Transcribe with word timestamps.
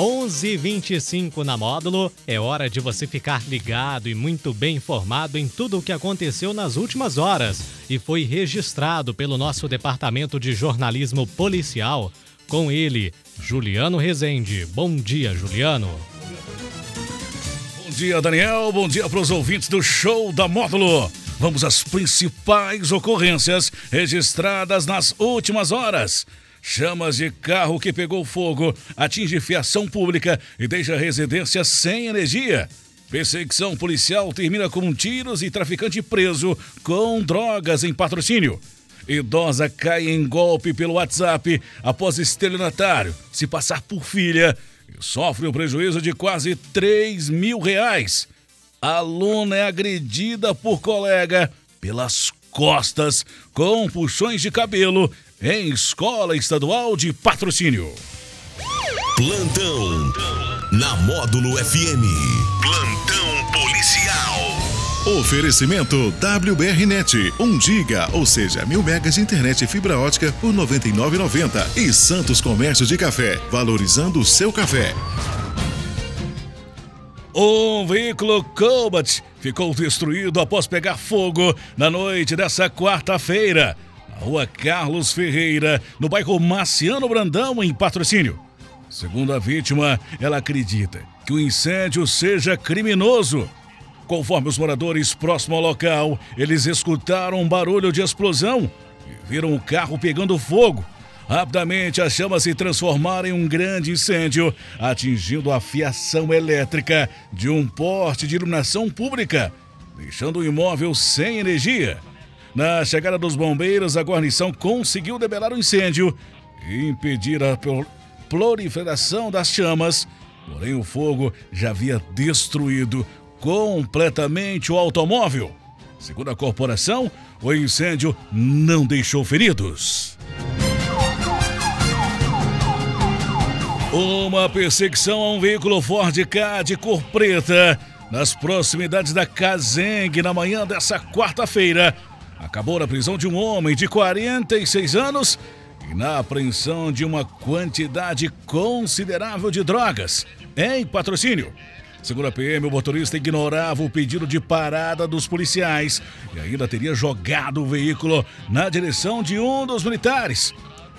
11:25 0.00 1.44
na 1.44 1.58
Módulo. 1.58 2.10
É 2.26 2.40
hora 2.40 2.70
de 2.70 2.80
você 2.80 3.06
ficar 3.06 3.42
ligado 3.46 4.08
e 4.08 4.14
muito 4.14 4.54
bem 4.54 4.76
informado 4.76 5.36
em 5.36 5.46
tudo 5.46 5.76
o 5.76 5.82
que 5.82 5.92
aconteceu 5.92 6.54
nas 6.54 6.76
últimas 6.76 7.18
horas 7.18 7.62
e 7.88 7.98
foi 7.98 8.24
registrado 8.24 9.12
pelo 9.12 9.36
nosso 9.36 9.68
departamento 9.68 10.40
de 10.40 10.54
jornalismo 10.54 11.26
policial. 11.26 12.10
Com 12.48 12.72
ele, 12.72 13.12
Juliano 13.42 13.98
Rezende. 13.98 14.64
Bom 14.72 14.96
dia, 14.96 15.34
Juliano. 15.34 15.90
Bom 17.84 17.90
dia, 17.90 18.22
Daniel. 18.22 18.72
Bom 18.72 18.88
dia 18.88 19.06
para 19.06 19.20
os 19.20 19.30
ouvintes 19.30 19.68
do 19.68 19.82
show 19.82 20.32
da 20.32 20.48
Módulo. 20.48 21.12
Vamos 21.38 21.62
às 21.62 21.82
principais 21.82 22.90
ocorrências 22.90 23.70
registradas 23.92 24.86
nas 24.86 25.14
últimas 25.18 25.70
horas. 25.70 26.26
Chamas 26.62 27.16
de 27.16 27.30
carro 27.30 27.80
que 27.80 27.92
pegou 27.92 28.24
fogo 28.24 28.74
atinge 28.96 29.40
fiação 29.40 29.88
pública 29.88 30.38
e 30.58 30.68
deixa 30.68 30.96
residência 30.96 31.64
sem 31.64 32.06
energia. 32.06 32.68
Perseguição 33.10 33.76
policial 33.76 34.32
termina 34.32 34.68
com 34.70 34.94
tiros 34.94 35.42
e 35.42 35.50
traficante 35.50 36.00
preso 36.00 36.56
com 36.82 37.20
drogas 37.20 37.82
em 37.82 37.92
patrocínio. 37.92 38.60
Idosa 39.08 39.68
cai 39.68 40.08
em 40.08 40.28
golpe 40.28 40.72
pelo 40.72 40.94
WhatsApp 40.94 41.60
após 41.82 42.18
estelionatário 42.18 43.14
se 43.32 43.46
passar 43.46 43.82
por 43.82 44.04
filha 44.04 44.56
e 44.88 45.02
sofre 45.02 45.48
um 45.48 45.52
prejuízo 45.52 46.00
de 46.00 46.12
quase 46.12 46.54
3 46.54 47.28
mil 47.30 47.58
reais. 47.58 48.28
aluna 48.80 49.56
é 49.56 49.66
agredida 49.66 50.54
por 50.54 50.80
colega 50.80 51.50
pelas 51.80 52.30
costas 52.50 53.24
com 53.52 53.88
puxões 53.88 54.40
de 54.40 54.50
cabelo 54.50 55.10
em 55.42 55.70
escola 55.70 56.36
estadual 56.36 56.94
de 56.94 57.14
patrocínio. 57.14 57.90
Plantão 59.16 60.12
na 60.70 60.96
Módulo 60.96 61.56
FM. 61.56 62.04
Plantão 62.60 63.50
policial. 63.50 65.18
Oferecimento 65.18 66.12
WBRnet, 66.20 67.32
1 67.40 67.60
giga, 67.60 68.10
ou 68.12 68.26
seja, 68.26 68.66
mil 68.66 68.82
megas 68.82 69.14
de 69.14 69.22
internet 69.22 69.64
e 69.64 69.66
fibra 69.66 69.98
ótica 69.98 70.30
por 70.42 70.52
99,90 70.52 71.78
e 71.78 71.90
Santos 71.90 72.42
Comércio 72.42 72.84
de 72.84 72.98
Café, 72.98 73.40
valorizando 73.50 74.20
o 74.20 74.24
seu 74.26 74.52
café. 74.52 74.94
Um 77.34 77.86
veículo 77.86 78.44
Cobalt 78.44 79.20
ficou 79.40 79.74
destruído 79.74 80.38
após 80.38 80.66
pegar 80.66 80.98
fogo 80.98 81.56
na 81.78 81.88
noite 81.88 82.36
dessa 82.36 82.68
quarta-feira 82.68 83.74
Rua 84.20 84.46
Carlos 84.46 85.12
Ferreira, 85.12 85.82
no 85.98 86.08
bairro 86.08 86.38
Marciano 86.38 87.08
Brandão, 87.08 87.64
em 87.64 87.72
patrocínio. 87.72 88.38
Segundo 88.90 89.32
a 89.32 89.38
vítima, 89.38 89.98
ela 90.20 90.36
acredita 90.36 91.00
que 91.24 91.32
o 91.32 91.40
incêndio 91.40 92.06
seja 92.06 92.56
criminoso. 92.56 93.48
Conforme 94.06 94.48
os 94.48 94.58
moradores 94.58 95.14
próximo 95.14 95.56
ao 95.56 95.62
local, 95.62 96.20
eles 96.36 96.66
escutaram 96.66 97.40
um 97.40 97.48
barulho 97.48 97.90
de 97.90 98.02
explosão 98.02 98.70
e 99.06 99.28
viram 99.28 99.54
o 99.54 99.60
carro 99.60 99.98
pegando 99.98 100.38
fogo. 100.38 100.84
Rapidamente, 101.26 102.02
as 102.02 102.12
chamas 102.12 102.42
se 102.42 102.54
transformaram 102.54 103.28
em 103.28 103.32
um 103.32 103.46
grande 103.48 103.92
incêndio, 103.92 104.52
atingindo 104.78 105.50
a 105.50 105.60
fiação 105.60 106.34
elétrica 106.34 107.08
de 107.32 107.48
um 107.48 107.66
porte 107.66 108.26
de 108.26 108.34
iluminação 108.34 108.90
pública, 108.90 109.52
deixando 109.96 110.40
o 110.40 110.44
imóvel 110.44 110.92
sem 110.94 111.38
energia. 111.38 111.98
Na 112.54 112.84
chegada 112.84 113.16
dos 113.16 113.36
bombeiros, 113.36 113.96
a 113.96 114.02
guarnição 114.02 114.52
conseguiu 114.52 115.18
debelar 115.18 115.52
o 115.52 115.58
incêndio 115.58 116.16
e 116.68 116.88
impedir 116.88 117.42
a 117.42 117.58
proliferação 118.28 119.30
das 119.30 119.48
chamas, 119.48 120.06
porém 120.46 120.74
o 120.74 120.82
fogo 120.82 121.32
já 121.52 121.70
havia 121.70 122.02
destruído 122.12 123.06
completamente 123.40 124.72
o 124.72 124.76
automóvel. 124.76 125.54
Segundo 125.98 126.30
a 126.30 126.36
corporação, 126.36 127.10
o 127.40 127.52
incêndio 127.52 128.16
não 128.32 128.84
deixou 128.84 129.24
feridos. 129.24 130.18
Uma 133.92 134.48
perseguição 134.48 135.20
a 135.20 135.32
um 135.32 135.40
veículo 135.40 135.80
Ford 135.82 136.16
K 136.26 136.62
de 136.62 136.76
cor 136.76 137.02
preta 137.12 137.78
nas 138.10 138.34
proximidades 138.34 139.12
da 139.12 139.24
Kazeng 139.24 140.22
na 140.22 140.34
manhã 140.34 140.66
dessa 140.66 140.98
quarta-feira 140.98 141.96
acabou 142.40 142.78
na 142.78 142.88
prisão 142.88 143.18
de 143.18 143.28
um 143.28 143.36
homem 143.36 143.76
de 143.76 143.86
46 143.86 144.96
anos 144.96 145.38
e 145.90 145.94
na 145.94 146.18
apreensão 146.18 146.90
de 146.90 147.04
uma 147.04 147.24
quantidade 147.24 148.28
considerável 148.46 149.50
de 149.50 149.62
drogas 149.62 150.26
em 150.56 150.84
patrocínio. 150.86 151.52
Segundo 152.02 152.28
a 152.28 152.32
PM, 152.32 152.66
o 152.66 152.70
motorista 152.70 153.18
ignorava 153.18 153.82
o 153.82 153.90
pedido 153.90 154.26
de 154.26 154.40
parada 154.40 155.06
dos 155.06 155.28
policiais 155.28 156.00
e 156.34 156.40
ainda 156.40 156.66
teria 156.66 156.94
jogado 156.94 157.62
o 157.62 157.66
veículo 157.66 158.24
na 158.48 158.70
direção 158.70 159.22
de 159.22 159.38
um 159.38 159.66
dos 159.66 159.84
militares. 159.84 160.52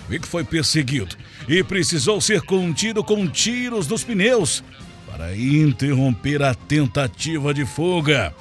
O 0.06 0.08
veículo 0.08 0.30
foi 0.30 0.44
perseguido 0.44 1.16
e 1.48 1.62
precisou 1.64 2.20
ser 2.20 2.42
contido 2.42 3.02
com 3.02 3.26
tiros 3.26 3.88
nos 3.88 4.04
pneus 4.04 4.62
para 5.10 5.36
interromper 5.36 6.42
a 6.42 6.54
tentativa 6.54 7.52
de 7.52 7.66
fuga. 7.66 8.32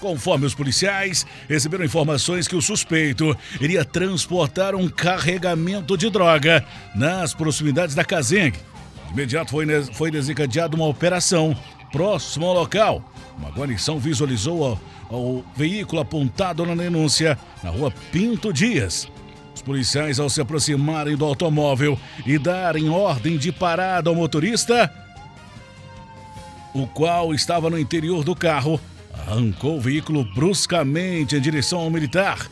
Conforme 0.00 0.46
os 0.46 0.54
policiais 0.54 1.26
receberam 1.48 1.84
informações 1.84 2.46
que 2.46 2.54
o 2.54 2.62
suspeito 2.62 3.36
iria 3.60 3.84
transportar 3.84 4.74
um 4.74 4.88
carregamento 4.88 5.96
de 5.96 6.08
droga 6.08 6.64
nas 6.94 7.34
proximidades 7.34 7.94
da 7.94 8.04
Kazeng. 8.04 8.52
De 8.52 9.12
imediato 9.12 9.50
foi, 9.50 9.66
foi 9.92 10.10
desencadeada 10.10 10.76
uma 10.76 10.86
operação 10.86 11.56
próximo 11.90 12.46
ao 12.46 12.54
local. 12.54 13.12
Uma 13.38 13.50
guarnição 13.50 13.98
visualizou 13.98 14.80
o, 15.10 15.16
o 15.16 15.44
veículo 15.56 16.00
apontado 16.00 16.64
na 16.64 16.74
denúncia 16.74 17.38
na 17.62 17.70
rua 17.70 17.92
Pinto 18.12 18.52
Dias. 18.52 19.08
Os 19.54 19.62
policiais, 19.62 20.20
ao 20.20 20.30
se 20.30 20.40
aproximarem 20.40 21.16
do 21.16 21.24
automóvel 21.24 21.98
e 22.24 22.38
darem 22.38 22.88
ordem 22.88 23.36
de 23.36 23.50
parada 23.50 24.08
ao 24.08 24.14
motorista, 24.14 24.92
o 26.72 26.86
qual 26.86 27.34
estava 27.34 27.68
no 27.68 27.78
interior 27.78 28.22
do 28.22 28.36
carro, 28.36 28.80
arrancou 29.28 29.76
o 29.76 29.80
veículo 29.80 30.24
bruscamente 30.24 31.36
em 31.36 31.40
direção 31.40 31.80
ao 31.80 31.90
militar, 31.90 32.48